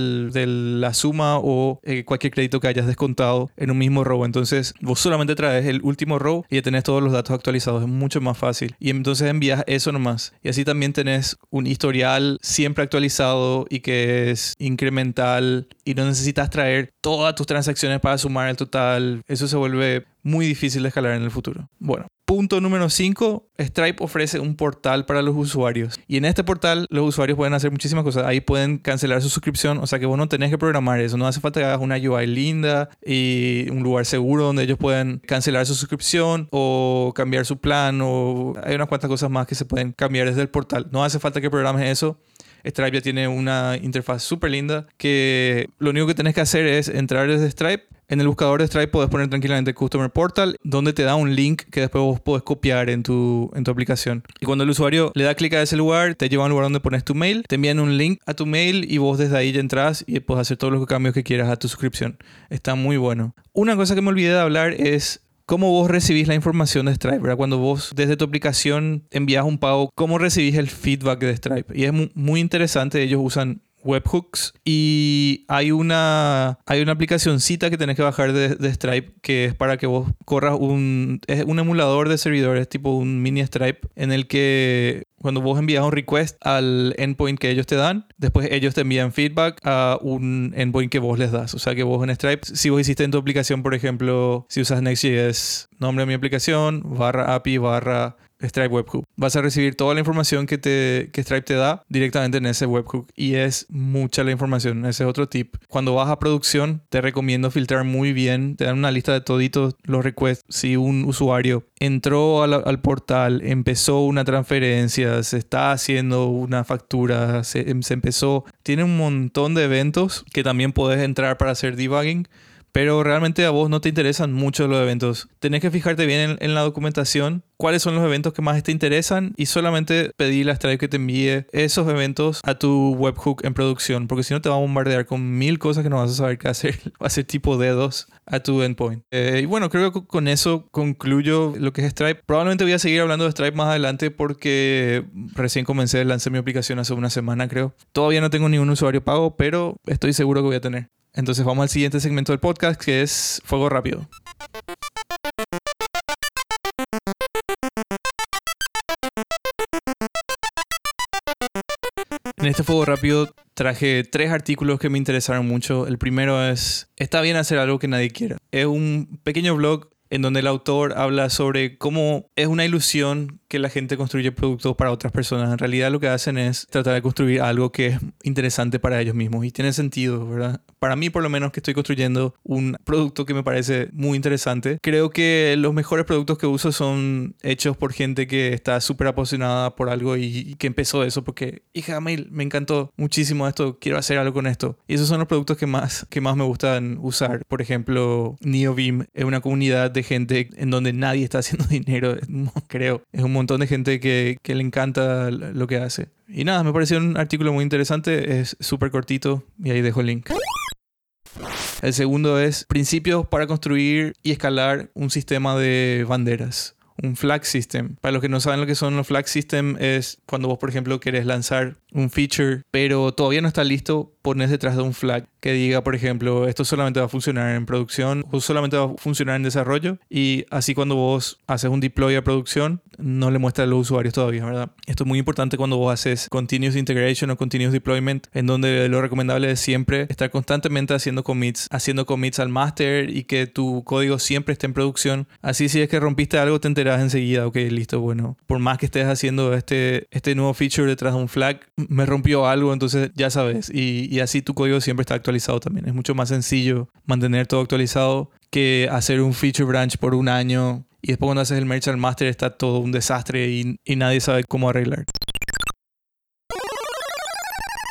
la 0.49 0.93
suma 0.93 1.38
o 1.38 1.79
eh, 1.85 2.05
cualquier 2.05 2.32
crédito 2.32 2.58
que 2.58 2.67
hayas 2.67 2.88
descontado 2.88 3.52
en 3.56 3.70
un 3.70 3.79
mismo 3.79 4.02
row. 4.02 4.25
Entonces, 4.25 4.75
vos 4.81 4.99
solamente 4.99 5.37
traes 5.37 5.64
el 5.67 5.81
último 5.85 6.19
row 6.19 6.44
y 6.50 6.56
ya 6.56 6.62
tenés 6.62 6.82
todos 6.82 7.05
los 7.05 7.12
datos 7.12 7.37
actualizados, 7.37 7.82
es 7.82 7.88
mucho 7.88 8.20
más 8.20 8.37
fácil. 8.37 8.75
Y 8.81 8.90
entonces 8.90 9.31
envías 9.31 9.62
eso 9.69 9.93
nomás. 9.93 10.32
Y 10.43 10.49
así 10.49 10.64
también 10.64 10.93
tenés 10.93 11.37
un 11.50 11.69
historial 11.69 12.40
siempre 12.43 12.82
actualizado 12.82 13.28
y 13.69 13.81
que 13.81 14.31
es 14.31 14.55
incremental 14.59 15.69
y 15.85 15.95
no 15.95 16.05
necesitas 16.05 16.50
traer 16.50 16.91
todas 17.00 17.35
tus 17.35 17.47
transacciones 17.47 18.00
para 18.00 18.19
sumar 18.19 18.49
el 18.49 18.57
total, 18.57 19.23
eso 19.26 19.49
se 19.49 19.57
vuelve 19.57 20.07
muy 20.23 20.47
difícil 20.47 20.83
de 20.83 20.88
escalar 20.88 21.14
en 21.14 21.23
el 21.23 21.31
futuro. 21.31 21.69
Bueno, 21.79 22.07
punto 22.26 22.61
número 22.61 22.91
5, 22.91 23.49
Stripe 23.59 24.05
ofrece 24.05 24.38
un 24.38 24.55
portal 24.55 25.07
para 25.07 25.23
los 25.23 25.35
usuarios. 25.35 25.99
Y 26.07 26.19
en 26.19 26.26
este 26.26 26.45
portal 26.45 26.87
los 26.91 27.09
usuarios 27.09 27.37
pueden 27.37 27.55
hacer 27.55 27.71
muchísimas 27.71 28.05
cosas. 28.05 28.26
Ahí 28.26 28.43
pueden 28.43 28.76
cancelar 28.76 29.23
su 29.23 29.31
suscripción, 29.31 29.79
o 29.79 29.87
sea 29.87 29.99
que 29.99 30.05
vos 30.05 30.19
no 30.19 30.29
tenés 30.29 30.50
que 30.50 30.59
programar 30.59 31.00
eso. 31.00 31.17
No 31.17 31.26
hace 31.26 31.41
falta 31.41 31.61
que 31.61 31.67
hagas 31.67 31.81
una 31.81 31.97
UI 31.97 32.26
linda 32.26 32.91
y 33.02 33.67
un 33.71 33.83
lugar 33.83 34.05
seguro 34.05 34.45
donde 34.45 34.64
ellos 34.64 34.76
puedan 34.76 35.21
cancelar 35.21 35.64
su 35.64 35.75
suscripción 35.75 36.49
o 36.50 37.12
cambiar 37.17 37.47
su 37.47 37.59
plan 37.59 38.00
o 38.02 38.52
hay 38.62 38.75
unas 38.75 38.88
cuantas 38.88 39.09
cosas 39.09 39.31
más 39.31 39.47
que 39.47 39.55
se 39.55 39.64
pueden 39.64 39.93
cambiar 39.93 40.29
desde 40.29 40.43
el 40.43 40.50
portal. 40.50 40.88
No 40.93 41.02
hace 41.02 41.19
falta 41.19 41.41
que 41.41 41.49
programes 41.49 41.91
eso. 41.91 42.19
Stripe 42.69 42.97
ya 42.97 43.01
tiene 43.01 43.29
una 43.29 43.79
interfaz 43.81 44.23
súper 44.23 44.51
linda 44.51 44.87
que 44.97 45.71
lo 45.79 45.91
único 45.91 46.07
que 46.07 46.15
tenés 46.15 46.35
que 46.35 46.41
hacer 46.41 46.67
es 46.67 46.89
entrar 46.89 47.29
desde 47.29 47.51
Stripe. 47.51 47.85
En 48.11 48.21
el 48.23 48.27
buscador 48.27 48.61
de 48.61 48.67
Stripe 48.67 48.89
puedes 48.89 49.11
poner 49.11 49.29
tranquilamente 49.29 49.75
Customer 49.75 50.09
Portal, 50.09 50.57
donde 50.63 50.95
te 50.95 51.03
da 51.03 51.15
un 51.15 51.37
link 51.37 51.65
que 51.71 51.81
después 51.83 52.03
vos 52.03 52.21
podés 52.21 52.43
copiar 52.43 52.89
en 52.89 53.03
tu, 53.03 53.51
en 53.55 53.65
tu 53.65 53.71
aplicación. 53.71 54.25
Y 54.41 54.47
cuando 54.47 54.65
el 54.65 54.71
usuario 54.71 55.13
le 55.15 55.25
da 55.25 55.35
clic 55.35 55.53
a 55.53 55.61
ese 55.61 55.77
lugar, 55.77 56.15
te 56.15 56.31
lleva 56.31 56.45
a 56.45 56.47
un 56.47 56.51
lugar 56.51 56.65
donde 56.65 56.81
pones 56.81 57.05
tu 57.05 57.15
mail, 57.15 57.45
te 57.47 57.57
envían 57.57 57.81
un 57.81 57.99
link 57.99 58.21
a 58.25 58.33
tu 58.33 58.47
mail 58.47 58.91
y 58.91 58.97
vos 58.97 59.19
desde 59.19 59.37
ahí 59.37 59.53
ya 59.53 59.61
entras 59.61 60.05
y 60.07 60.21
puedes 60.21 60.41
hacer 60.41 60.57
todos 60.57 60.73
los 60.73 60.87
cambios 60.87 61.15
que 61.15 61.23
quieras 61.23 61.51
a 61.51 61.57
tu 61.57 61.69
suscripción. 61.69 62.17
Está 62.49 62.75
muy 62.75 62.97
bueno. 62.97 63.35
Una 63.53 63.77
cosa 63.77 63.95
que 63.95 64.01
me 64.01 64.09
olvidé 64.09 64.31
de 64.31 64.41
hablar 64.41 64.73
es 64.73 65.21
¿Cómo 65.49 65.71
vos 65.71 65.90
recibís 65.90 66.28
la 66.28 66.35
información 66.35 66.85
de 66.85 66.95
Stripe? 66.95 67.35
Cuando 67.37 67.57
vos 67.57 67.93
desde 67.97 68.19
tu 68.19 68.26
aplicación 68.26 69.07
envías 69.11 69.47
un 69.47 69.57
pago, 69.57 69.88
¿cómo 69.95 70.19
recibís 70.19 70.57
el 70.57 70.69
feedback 70.69 71.21
de 71.21 71.35
Stripe? 71.35 71.73
Y 71.75 71.85
es 71.85 71.93
muy 72.14 72.40
interesante, 72.40 73.00
ellos 73.02 73.23
usan 73.25 73.62
webhooks 73.88 74.52
y 74.64 75.45
hay 75.49 75.73
una 75.73 76.59
hay 76.66 76.83
una 76.83 76.97
que 76.99 77.78
tenés 77.78 77.97
que 77.97 78.02
bajar 78.02 78.33
de, 78.33 78.54
de, 78.57 78.73
Stripe 78.75 79.14
que 79.23 79.47
es 79.47 79.54
para 79.54 79.78
que 79.78 79.87
vos 79.87 80.11
corras 80.25 80.57
un 80.59 81.21
es 81.26 81.45
un 81.45 81.59
emulador 81.59 82.09
de 82.09 82.18
servidores 82.18 82.68
tipo 82.68 82.90
un 82.90 83.23
mini 83.23 83.45
Stripe 83.45 83.88
en 83.97 84.12
el 84.12 84.26
que 84.26 85.04
cuando 85.21 85.40
vos 85.40 85.59
envías 85.59 85.85
un 85.85 85.92
request 85.92 86.37
al 86.47 86.95
endpoint 86.97 87.38
que 87.38 87.50
ellos 87.50 87.66
te 87.66 87.75
dan, 87.75 88.07
después 88.18 88.49
ellos 88.50 88.75
te 88.75 88.83
envían 88.83 89.12
feedback 89.12 89.61
a 89.64 89.99
un 90.00 90.52
endpoint 90.57 90.90
que 90.90 90.99
vos 90.99 91.18
les 91.18 91.33
das. 91.33 91.54
O 91.54 91.59
sea 91.59 91.75
que 91.75 91.83
vos 91.83 92.02
en 92.07 92.14
Stripe, 92.14 92.42
si 92.45 92.71
vos 92.71 92.80
hiciste 92.80 93.04
en 93.04 93.11
tu 93.11 93.18
aplicación, 93.18 93.62
por 93.62 93.75
ejemplo, 93.75 94.47
si 94.49 94.61
usas 94.61 94.80
Next.js, 94.80 95.71
nombre 95.78 96.02
de 96.02 96.07
mi 96.07 96.14
aplicación, 96.14 96.83
barra 96.85 97.35
API, 97.35 97.59
barra 97.59 98.16
Stripe 98.42 98.68
Webhook. 98.68 99.04
Vas 99.16 99.37
a 99.37 99.42
recibir 99.42 99.75
toda 99.75 99.95
la 99.95 100.00
información 100.00 100.47
que, 100.47 100.59
te, 100.59 101.11
que 101.12 101.23
Stripe 101.23 101.42
te 101.42 101.54
da 101.54 101.83
directamente 101.88 102.38
en 102.38 102.47
ese 102.47 102.66
webhook 102.66 103.09
y 103.16 103.35
es 103.35 103.66
mucha 103.68 104.25
la 104.25 104.30
información. 104.30 104.85
Ese 104.87 105.04
es 105.04 105.09
otro 105.09 105.28
tip. 105.28 105.57
Cuando 105.68 105.95
vas 105.95 106.09
a 106.09 106.18
producción, 106.18 106.83
te 106.88 107.00
recomiendo 107.00 107.50
filtrar 107.50 107.85
muy 107.85 108.12
bien. 108.12 108.57
Te 108.57 108.64
dan 108.64 108.78
una 108.78 108.90
lista 108.90 109.12
de 109.12 109.21
toditos 109.21 109.75
los 109.85 110.04
requests. 110.04 110.45
Si 110.49 110.76
un 110.76 111.04
usuario 111.04 111.64
entró 111.80 112.42
al, 112.42 112.80
portal, 112.80 113.42
empezó 113.45 114.00
una 114.00 114.25
transferencia, 114.25 115.23
se 115.23 115.38
está 115.38 115.73
haciendo 115.73 116.26
una 116.26 116.64
factura, 116.64 117.45
se, 117.45 117.75
se 117.83 117.95
empezó. 117.95 118.45
Tiene 118.62 118.85
un 118.85 118.97
montón 118.97 119.54
de 119.54 119.64
eventos 119.64 120.25
que 120.33 120.42
también 120.42 120.73
puedes 120.73 121.00
entrar 121.00 121.38
para 121.38 121.52
hacer 121.52 121.76
debugging 121.76 122.28
pero 122.73 123.02
realmente 123.02 123.45
a 123.45 123.50
vos 123.50 123.71
no 123.71 123.80
te 123.80 123.88
interesan 123.88 124.33
mucho 124.33 124.68
los 124.68 124.80
eventos. 124.80 125.28
Tenés 125.40 125.61
que 125.61 125.71
fijarte 125.71 126.07
bien 126.07 126.37
en, 126.40 126.54
la 126.54 126.61
documentación 126.61 127.42
cuáles 127.59 127.83
son 127.83 127.95
los 127.97 128.05
eventos 128.05 128.33
que 128.33 128.41
más 128.41 128.62
te 128.62 128.73
interesan 128.73 129.35
y 129.37 129.47
solamente 129.47 130.12
pedir 130.17 130.49
a 130.49 130.55
Stripe 130.55 130.79
que 130.79 130.88
te 130.88 130.97
envíe 130.97 131.45
esos 131.53 131.88
eventos 131.88 132.41
a 132.45 132.55
tu 132.55 132.95
webhook 132.95 133.45
en 133.45 133.53
producción, 133.53 134.07
porque 134.07 134.23
si 134.23 134.33
no 134.33 134.41
te 134.41 134.49
va 134.49 134.55
a 134.55 134.59
bombardear 134.59 135.07
con 135.07 135.38
mil 135.38 135.59
cosas 135.59 135.83
que 135.83 135.91
no 135.91 135.97
vas 135.97 136.12
a 136.12 136.15
saber 136.15 136.38
qué 136.38 136.49
hacer. 136.49 136.79
Va 137.03 137.07
a 137.07 137.11
ser 137.11 137.25
tipo 137.25 137.57
dedos 137.57 138.07
a 138.27 138.41
tu 138.41 138.62
endpoint. 138.62 139.03
Eh, 139.11 139.41
y 139.43 139.47
bueno, 139.47 139.71
creo 139.71 139.93
que 139.93 140.05
con 140.07 140.29
eso 140.29 140.69
concluyo 140.71 141.55
lo 141.59 141.73
que 141.73 141.85
es 141.85 141.91
Stripe. 141.91 142.23
Probablemente 142.27 142.65
voy 142.65 142.73
a 142.73 142.79
seguir 142.79 143.00
hablando 143.00 143.25
de 143.25 143.33
Stripe 143.33 143.57
más 143.57 143.69
adelante 143.69 144.11
porque 144.11 145.05
recién 145.35 145.65
comencé, 145.65 146.05
lancé 146.05 146.31
mi 146.31 146.38
aplicación 146.38 146.79
hace 146.79 146.95
una 146.95 147.11
semana 147.11 147.49
creo. 147.49 147.75
Todavía 147.93 148.21
no 148.21 148.31
tengo 148.31 148.49
ningún 148.49 148.71
usuario 148.71 149.03
pago, 149.03 149.37
pero 149.37 149.77
estoy 149.87 150.12
seguro 150.12 150.41
que 150.43 150.47
voy 150.47 150.57
a 150.57 150.61
tener. 150.61 150.88
Entonces 151.15 151.45
vamos 151.45 151.62
al 151.62 151.69
siguiente 151.69 152.00
segmento 152.00 152.33
del 152.33 152.41
podcast 152.41 152.81
que 152.81 153.03
es 153.03 153.43
Fuego 153.45 153.69
Rápido. 153.69 154.09
Este 162.49 162.62
fuego 162.62 162.85
rápido 162.85 163.35
traje 163.55 164.05
tres 164.05 164.31
artículos 164.31 164.78
que 164.78 164.88
me 164.90 164.99
interesaron 164.99 165.47
mucho. 165.47 165.87
El 165.87 165.99
primero 165.99 166.43
es, 166.45 166.90
está 166.97 167.21
bien 167.21 167.37
hacer 167.37 167.59
algo 167.59 167.78
que 167.78 167.88
nadie 167.88 168.11
quiera. 168.11 168.37
Es 168.52 168.67
un 168.67 169.21
pequeño 169.25 169.57
blog 169.57 169.90
en 170.11 170.23
donde 170.23 170.41
el 170.41 170.47
autor 170.47 170.95
habla 170.97 171.31
sobre 171.31 171.79
cómo 171.79 172.31
es 172.37 172.47
una 172.47 172.65
ilusión 172.65 173.41
que 173.49 173.59
la 173.59 173.71
gente 173.71 173.97
construye 173.97 174.33
productos 174.33 174.77
para 174.77 174.93
otras 174.93 175.12
personas. 175.12 175.50
En 175.50 175.59
realidad 175.59 175.91
lo 175.91 176.00
que 176.00 176.09
hacen 176.09 176.38
es 176.38 176.67
tratar 176.71 176.95
de 176.95 177.03
construir 177.03 177.41
algo 177.41 177.73
que 177.73 177.88
es 177.88 177.99
interesante 178.23 178.79
para 178.79 179.00
ellos 179.00 179.15
mismos 179.15 179.45
y 179.45 179.50
tiene 179.50 179.73
sentido, 179.73 180.29
¿verdad? 180.29 180.61
Para 180.79 180.97
mí 180.97 181.11
por 181.11 181.23
lo 181.23 181.31
menos 181.31 181.50
que 181.53 181.61
estoy 181.61 181.75
construyendo 181.75 182.35
un 182.45 182.77
producto 182.85 183.25
que 183.25 183.35
me 183.35 183.43
parece 183.43 183.88
muy 183.93 184.17
interesante. 184.17 184.79
Creo 184.83 185.11
que 185.11 185.57
los 185.59 185.73
mejores 185.75 186.05
productos 186.05 186.38
que 186.38 186.47
uso 186.47 186.73
son 186.73 187.35
hechos 187.43 187.77
por 187.77 187.93
gente 187.93 188.27
que 188.27 188.53
está 188.53 188.81
súper 188.81 189.09
apasionada 189.09 189.75
por 189.75 189.88
algo 189.88 190.17
y, 190.17 190.55
que 190.59 190.67
empezó 190.67 191.05
eso 191.05 191.25
porque, 191.25 191.62
hija, 191.73 192.00
mail, 192.00 192.29
me 192.31 192.45
encantó 192.45 192.93
muchísimo 192.97 193.49
esto, 193.49 193.79
quiero 193.81 193.99
hacer 193.99 194.19
algo 194.19 194.35
con 194.35 194.47
esto. 194.47 194.79
Y 194.87 194.95
esos 194.95 195.09
son 195.09 195.19
los 195.19 195.29
productos 195.29 195.57
que 195.57 195.67
más, 195.67 196.07
que 196.11 196.21
más 196.21 196.37
me 196.37 196.45
gustan 196.45 196.99
usar. 197.00 197.43
Por 197.49 197.62
ejemplo, 197.62 198.37
NeoBeam 198.41 199.07
es 199.15 199.25
una 199.25 199.41
comunidad 199.41 199.91
gente 200.02 200.50
en 200.57 200.71
donde 200.71 200.93
nadie 200.93 201.25
está 201.25 201.38
haciendo 201.38 201.64
dinero, 201.69 202.17
creo. 202.67 203.02
Es 203.12 203.23
un 203.23 203.33
montón 203.33 203.61
de 203.61 203.67
gente 203.67 204.00
que, 204.00 204.38
que 204.43 204.55
le 204.55 204.62
encanta 204.62 205.31
lo 205.31 205.67
que 205.67 205.78
hace. 205.78 206.09
Y 206.28 206.45
nada, 206.45 206.62
me 206.62 206.73
pareció 206.73 206.99
un 206.99 207.17
artículo 207.17 207.52
muy 207.52 207.62
interesante, 207.62 208.40
es 208.40 208.57
súper 208.61 208.90
cortito 208.90 209.45
y 209.62 209.71
ahí 209.71 209.81
dejo 209.81 210.00
el 210.00 210.07
link. 210.07 210.31
El 211.83 211.95
segundo 211.95 212.40
es 212.40 212.64
principios 212.64 213.26
para 213.28 213.47
construir 213.47 214.14
y 214.23 214.33
escalar 214.33 214.90
un 214.95 215.11
sistema 215.11 215.57
de 215.57 216.05
banderas 216.09 216.78
un 217.02 217.17
flag 217.17 217.45
system. 217.45 217.97
Para 218.00 218.12
los 218.12 218.23
que 218.23 218.28
no 218.28 218.40
saben 218.40 218.61
lo 218.61 218.67
que 218.67 218.75
son 218.75 218.97
los 218.97 219.07
flag 219.07 219.28
system 219.28 219.76
es 219.78 220.19
cuando 220.26 220.49
vos, 220.49 220.59
por 220.59 220.69
ejemplo, 220.69 221.00
querés 221.00 221.26
lanzar 221.26 221.76
un 221.93 222.11
feature, 222.11 222.62
pero 222.71 223.12
todavía 223.12 223.40
no 223.40 223.49
está 223.49 223.64
listo, 223.64 224.12
pones 224.23 224.50
detrás 224.50 224.76
de 224.76 224.83
un 224.83 224.95
flag 224.95 225.28
que 225.40 225.52
diga, 225.52 225.83
por 225.85 225.95
ejemplo, 225.95 226.49
esto 226.49 226.64
solamente 226.64 227.00
va 227.00 227.07
a 227.07 227.09
funcionar 227.09 227.54
en 227.54 227.66
producción 227.66 228.25
o 228.30 228.40
solamente 228.40 228.76
va 228.76 228.85
a 228.85 228.95
funcionar 228.97 229.37
en 229.37 229.42
desarrollo 229.42 229.99
y 230.11 230.45
así 230.50 230.75
cuando 230.75 230.97
vos 230.97 231.38
haces 231.47 231.71
un 231.71 231.80
deploy 231.80 232.16
a 232.16 232.25
producción 232.25 232.83
no 232.99 233.30
le 233.30 233.38
muestra 233.38 233.64
a 233.64 233.66
los 233.66 233.80
usuarios 233.80 234.12
todavía, 234.12 234.45
¿verdad? 234.45 234.71
Esto 234.87 235.04
es 235.04 235.09
muy 235.09 235.21
importante 235.21 235.57
cuando 235.57 235.76
vos 235.76 235.92
haces 235.92 236.28
continuous 236.28 236.75
integration 236.75 237.30
o 237.30 237.37
continuous 237.37 237.73
deployment 237.73 238.26
en 238.35 238.47
donde 238.47 238.88
lo 238.88 239.00
recomendable 239.00 239.50
es 239.50 239.61
siempre 239.61 240.07
estar 240.09 240.30
constantemente 240.30 240.95
haciendo 240.95 241.23
commits, 241.23 241.68
haciendo 241.71 242.07
commits 242.07 242.40
al 242.40 242.49
master 242.49 243.09
y 243.09 243.25
que 243.25 243.47
tu 243.47 243.85
código 243.85 244.18
siempre 244.18 244.52
esté 244.52 244.66
en 244.66 244.73
producción. 244.73 245.28
Así 245.42 245.68
si 245.68 245.80
es 245.80 245.88
que 245.88 246.00
rompiste 246.00 246.38
algo 246.38 246.61
te 246.61 246.66
enteras 246.66 247.00
enseguida, 247.00 247.47
ok, 247.47 247.57
listo, 247.71 248.00
bueno, 248.00 248.37
por 248.49 248.59
más 248.59 248.78
que 248.78 248.87
estés 248.87 249.07
haciendo 249.07 249.54
este, 249.54 250.09
este 250.11 250.35
nuevo 250.35 250.52
feature 250.54 250.88
detrás 250.88 251.14
de 251.14 251.21
un 251.21 251.28
flag, 251.28 251.61
me 251.76 252.04
rompió 252.04 252.47
algo, 252.47 252.73
entonces 252.73 253.12
ya 253.14 253.30
sabes 253.30 253.71
y, 253.73 254.09
y 254.11 254.21
así 254.21 254.42
tu 254.42 254.54
código 254.54 254.80
siempre 254.80 255.02
está 255.02 255.14
actualizado 255.14 255.27
también. 255.61 255.87
Es 255.87 255.94
mucho 255.94 256.14
más 256.14 256.28
sencillo 256.28 256.88
mantener 257.06 257.47
todo 257.47 257.61
actualizado 257.61 258.30
que 258.50 258.88
hacer 258.90 259.20
un 259.20 259.35
feature 259.35 259.64
branch 259.64 259.99
por 259.99 260.14
un 260.14 260.28
año 260.28 260.85
y 261.02 261.08
después 261.08 261.28
cuando 261.28 261.42
haces 261.42 261.58
el 261.58 261.66
merge 261.66 261.90
al 261.90 261.97
master 261.97 262.28
está 262.28 262.50
todo 262.50 262.78
un 262.78 262.92
desastre 262.92 263.49
y, 263.49 263.78
y 263.85 263.97
nadie 263.97 264.20
sabe 264.20 264.44
cómo 264.44 264.68
arreglar. 264.68 265.04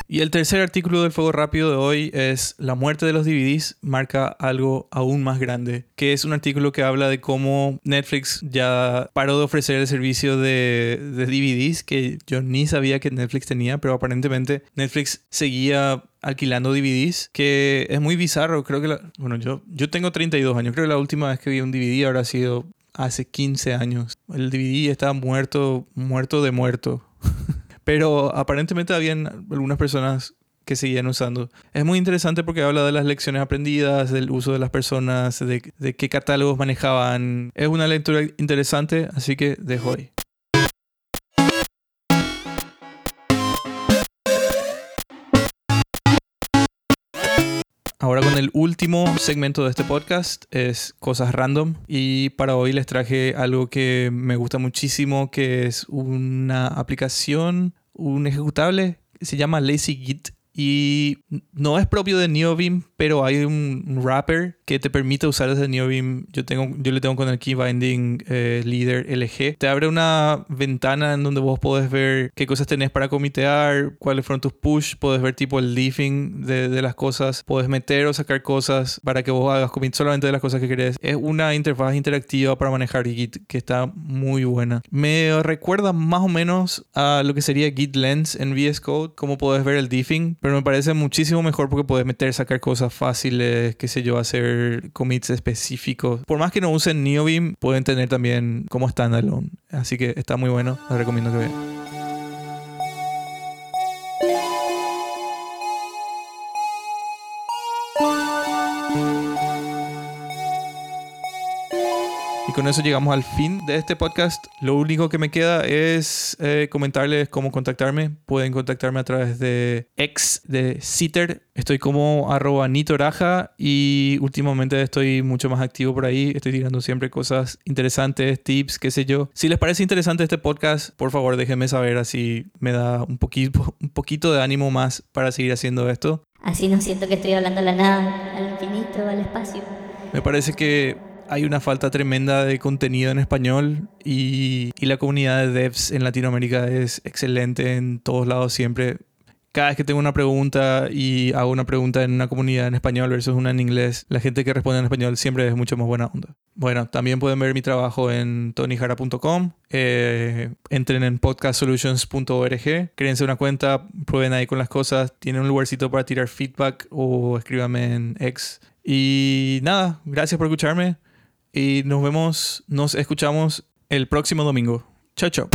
Y 0.10 0.22
el 0.22 0.32
tercer 0.32 0.62
artículo 0.62 1.04
del 1.04 1.12
Fuego 1.12 1.34
Rápido 1.34 1.70
de 1.70 1.76
hoy 1.76 2.12
es 2.14 2.56
La 2.58 2.76
muerte 2.76 3.06
de 3.06 3.12
los 3.12 3.26
DVDs 3.26 3.76
marca 3.82 4.28
algo 4.28 4.88
aún 4.90 5.22
más 5.22 5.38
grande, 5.38 5.86
que 5.98 6.14
es 6.14 6.24
un 6.24 6.32
artículo 6.32 6.72
que 6.72 6.84
habla 6.84 7.10
de 7.10 7.20
cómo 7.20 7.82
Netflix 7.84 8.40
ya 8.42 9.10
paró 9.14 9.38
de 9.38 9.44
ofrecer 9.44 9.76
el 9.76 9.88
servicio 9.88 10.38
de, 10.38 10.98
de 11.14 11.26
DVDs, 11.26 11.84
que 11.84 12.20
yo 12.26 12.42
ni 12.42 12.68
sabía 12.68 13.02
que 13.02 13.12
Netflix 13.12 13.48
tenía, 13.48 13.80
pero 13.80 13.96
aparentemente 13.96 14.64
Netflix 14.76 15.26
seguía 15.30 16.06
alquilando 16.22 16.74
DVDs, 16.74 17.30
que 17.34 17.86
es 17.90 18.00
muy 18.00 18.16
bizarro. 18.16 18.64
Creo 18.64 18.82
que, 18.82 18.98
bueno, 19.18 19.36
yo, 19.36 19.62
yo 19.68 19.90
tengo 19.90 20.14
32 20.14 20.56
años, 20.56 20.74
creo 20.74 20.86
que 20.86 20.90
la 20.90 20.98
última 20.98 21.28
vez 21.30 21.40
que 21.40 21.50
vi 21.50 21.60
un 21.60 21.72
DVD 21.72 22.06
habrá 22.06 22.24
sido 22.24 22.66
hace 22.94 23.28
15 23.28 23.74
años. 23.74 24.18
El 24.34 24.52
DVD 24.52 24.90
está 24.90 25.12
muerto, 25.12 25.86
muerto 25.96 26.42
de 26.42 26.52
muerto. 26.52 27.04
Pero 27.88 28.36
aparentemente 28.36 28.94
habían 28.94 29.48
algunas 29.50 29.78
personas 29.78 30.34
que 30.66 30.76
seguían 30.76 31.08
usando. 31.08 31.50
Es 31.72 31.86
muy 31.86 31.98
interesante 31.98 32.44
porque 32.44 32.62
habla 32.62 32.84
de 32.84 32.92
las 32.92 33.06
lecciones 33.06 33.42
aprendidas, 33.42 34.12
del 34.12 34.30
uso 34.30 34.52
de 34.52 34.60
las 34.60 34.72
personas, 34.72 35.40
de, 35.40 35.72
de 35.78 35.96
qué 35.96 36.10
catálogos 36.10 36.58
manejaban. 36.58 37.50
Es 37.56 37.70
una 37.70 37.88
lectura 37.88 38.24
interesante, 38.38 39.08
así 39.16 39.38
que 39.38 39.56
dejo 39.58 39.94
ahí. 39.94 40.12
Ahora 48.00 48.22
con 48.22 48.38
el 48.38 48.52
último 48.54 49.18
segmento 49.18 49.64
de 49.64 49.72
este 49.72 49.84
podcast 49.84 50.46
es 50.52 50.94
cosas 51.00 51.34
random 51.34 51.74
y 51.88 52.30
para 52.30 52.56
hoy 52.56 52.72
les 52.72 52.86
traje 52.86 53.34
algo 53.36 53.72
que 53.72 54.12
me 54.14 54.36
gusta 54.36 54.60
muchísimo 54.60 55.32
que 55.32 55.66
es 55.66 55.86
una 55.90 56.68
aplicación, 56.68 57.74
un 57.94 58.28
ejecutable, 58.28 59.00
se 59.20 59.36
llama 59.36 59.62
Lazy 59.62 59.96
Git 59.96 60.30
y 60.58 61.20
no 61.54 61.78
es 61.78 61.86
propio 61.86 62.18
de 62.18 62.28
NeoBeam, 62.28 62.82
pero 62.98 63.24
hay 63.24 63.46
un 63.46 64.00
wrapper 64.02 64.58
que 64.66 64.80
te 64.80 64.90
permite 64.90 65.28
usar 65.28 65.50
desde 65.50 65.68
NeoBeam. 65.68 66.26
Yo, 66.34 66.44
tengo, 66.46 66.76
yo 66.80 66.92
le 66.92 67.00
tengo 67.00 67.16
con 67.16 67.30
el 67.30 67.38
Key 67.38 67.54
Binding 67.54 68.24
eh, 68.28 68.64
Leader 68.66 69.06
LG. 69.08 69.60
Te 69.60 69.68
abre 69.68 69.88
una 69.88 70.46
ventana 70.50 71.14
en 71.14 71.22
donde 71.22 71.42
vos 71.42 71.60
podés 71.60 71.92
ver 71.92 72.32
qué 72.36 72.48
cosas 72.48 72.66
tenés 72.66 72.90
para 72.90 73.08
comitear, 73.08 73.98
cuáles 74.00 74.26
fueron 74.26 74.42
tus 74.42 74.52
push, 74.52 74.96
podés 74.96 75.22
ver 75.22 75.36
tipo 75.36 75.60
el 75.60 75.76
leafing 75.76 76.42
de, 76.48 76.70
de 76.70 76.82
las 76.82 76.96
cosas, 76.96 77.44
podés 77.44 77.70
meter 77.70 78.08
o 78.08 78.14
sacar 78.14 78.42
cosas 78.42 79.00
para 79.04 79.22
que 79.22 79.30
vos 79.30 79.54
hagas 79.54 79.70
commit 79.70 79.94
solamente 79.94 80.26
de 80.26 80.34
las 80.34 80.42
cosas 80.42 80.60
que 80.60 80.68
querés. 80.68 80.98
Es 81.02 81.16
una 81.16 81.54
interfaz 81.54 81.94
interactiva 81.94 82.58
para 82.58 82.72
manejar 82.72 83.08
Git 83.08 83.46
que 83.48 83.60
está 83.60 83.86
muy 83.86 84.44
buena. 84.44 84.82
Me 84.90 85.40
recuerda 85.44 85.94
más 85.94 86.22
o 86.22 86.28
menos 86.28 86.84
a 86.96 87.22
lo 87.24 87.36
que 87.36 87.44
sería 87.44 87.72
Git 87.72 87.96
Lens 87.96 88.36
en 88.36 88.54
VS 88.54 88.82
Code, 88.82 89.14
como 89.16 89.38
podés 89.38 89.64
ver 89.64 89.78
el 89.78 89.88
diffing 89.88 90.36
pero 90.48 90.56
me 90.56 90.64
parece 90.64 90.94
muchísimo 90.94 91.44
mejor 91.44 91.68
porque 91.68 91.84
puedes 91.84 92.06
meter, 92.06 92.34
sacar 92.34 92.62
cosas 92.62 92.94
fáciles, 92.94 93.76
qué 93.76 93.90
sé 93.90 94.02
yo, 94.02 94.18
hacer 94.18 94.92
commits 94.94 95.30
específicos. 95.30 96.22
Por 96.26 96.40
más 96.40 96.54
que 96.54 96.62
no 96.62 96.72
usen 96.72 97.04
NeoBeam, 97.04 97.56
pueden 97.60 97.84
tener 97.84 98.08
también 98.08 98.66
como 98.70 98.88
standalone. 98.88 99.50
Así 99.72 99.98
que 99.98 100.14
está 100.16 100.38
muy 100.38 100.50
bueno, 100.50 100.80
les 100.90 101.00
recomiendo 101.00 101.34
que 101.34 101.40
vean. 101.40 101.97
Con 112.58 112.68
eso 112.68 112.82
llegamos 112.82 113.14
al 113.14 113.22
fin 113.22 113.64
de 113.68 113.76
este 113.76 113.96
podcast. 113.96 114.44
Lo 114.62 114.74
único 114.78 115.10
que 115.10 115.20
me 115.20 115.30
queda 115.30 115.62
es 115.64 116.36
eh, 116.40 116.70
comentarles 116.72 117.30
cómo 117.30 117.52
contactarme. 117.52 118.10
Pueden 118.26 118.52
contactarme 118.52 119.00
a 119.00 119.04
través 119.04 119.38
de 119.38 119.90
ex 119.96 120.42
de 120.44 120.80
Citer. 120.82 121.44
Estoy 121.54 121.78
como 121.78 122.34
arroba 122.34 122.68
nitoraja 122.68 123.52
y 123.60 124.18
últimamente 124.22 124.82
estoy 124.82 125.22
mucho 125.22 125.52
más 125.52 125.62
activo 125.62 125.94
por 125.94 126.06
ahí. 126.06 126.32
Estoy 126.34 126.52
tirando 126.52 126.82
siempre 126.82 127.12
cosas 127.12 127.60
interesantes, 127.64 128.44
tips, 128.44 128.80
qué 128.80 128.90
sé 128.90 129.06
yo. 129.06 129.30
Si 129.36 129.50
les 129.50 129.60
parece 129.60 129.84
interesante 129.84 130.24
este 130.24 130.40
podcast, 130.40 130.96
por 130.96 131.12
favor 131.12 131.38
déjenme 131.38 131.68
saber 131.68 131.98
así 131.98 132.48
me 132.60 132.72
da 132.72 133.04
un 133.04 133.20
poquito, 133.20 133.76
un 133.80 133.90
poquito 133.90 134.34
de 134.34 134.42
ánimo 134.42 134.72
más 134.72 135.04
para 135.12 135.32
seguir 135.32 135.52
haciendo 135.52 135.92
esto. 135.92 136.24
Así 136.42 136.70
no 136.70 136.82
siento 136.82 137.08
que 137.08 137.14
estoy 137.14 137.34
hablando 137.34 137.60
a 137.60 137.64
la 137.64 137.74
nada, 137.74 138.36
al 138.36 138.50
infinito, 138.50 139.08
al 139.08 139.20
espacio. 139.20 139.62
Me 140.12 140.24
parece 140.24 140.54
que 140.54 140.98
hay 141.30 141.46
una 141.46 141.60
falta 141.60 141.92
tremenda 141.92 142.46
de 142.46 142.60
contenido 142.60 143.12
en 143.12 143.20
español 143.20 143.90
y, 144.04 144.72
la 144.80 144.98
comunidad 144.98 145.46
de 145.46 145.52
devs 145.52 145.92
en 145.92 146.04
Latinoamérica 146.04 146.68
es 146.68 147.02
excelente 147.04 147.76
en 147.76 148.00
todos 148.00 148.26
lados 148.26 148.54
siempre. 148.54 148.98
Cada 149.52 149.70
vez 149.70 149.78
que 149.78 149.84
tengo 149.84 150.00
una 150.00 150.14
pregunta 150.14 150.88
y 150.90 151.34
hago 151.34 151.52
una 151.52 151.66
pregunta 151.66 152.04
en 152.04 152.14
una 152.14 152.28
comunidad 152.28 152.68
en 152.68 152.76
español 152.76 153.10
versus 153.10 153.36
una 153.36 153.50
en 153.50 153.60
inglés, 153.60 154.06
la 154.08 154.20
gente 154.20 154.46
que 154.46 154.54
responde 154.54 154.80
en 154.80 154.86
español 154.86 155.18
siempre 155.18 155.48
es 155.48 155.56
mucho 155.56 155.76
más 155.76 155.88
buena 155.88 156.06
onda. 156.06 156.36
Bueno, 156.56 156.88
también 156.88 157.20
pueden 157.20 157.40
ver 157.40 157.54
mi 157.54 157.62
trabajo 157.62 158.12
en 158.12 158.54
tonyjara.com. 158.54 159.52
Eh, 159.70 160.54
entren 160.70 161.04
en 161.04 161.20
podcastsolutions.org. 161.20 162.92
Créense 162.96 163.24
una 163.24 163.36
cuenta, 163.36 163.88
prueben 164.06 164.34
ahí 164.34 164.48
con 164.48 164.58
las 164.58 164.70
cosas. 164.70 165.14
Tienen 165.20 165.42
un 165.42 165.48
lugarcito 165.48 165.92
para 165.92 166.06
tirar 166.06 166.28
feedback 166.28 166.88
o 166.92 167.38
escríbame 167.38 167.94
en 167.94 168.16
X. 168.20 168.62
Y 168.84 169.60
nada, 169.64 170.00
gracias 170.06 170.38
por 170.38 170.48
escucharme 170.48 170.98
y 171.58 171.82
nos 171.84 172.04
vemos, 172.04 172.64
nos 172.68 172.94
escuchamos 172.94 173.66
el 173.90 174.08
próximo 174.08 174.44
domingo. 174.44 174.86
Chao, 175.16 175.30
chao. 175.32 175.50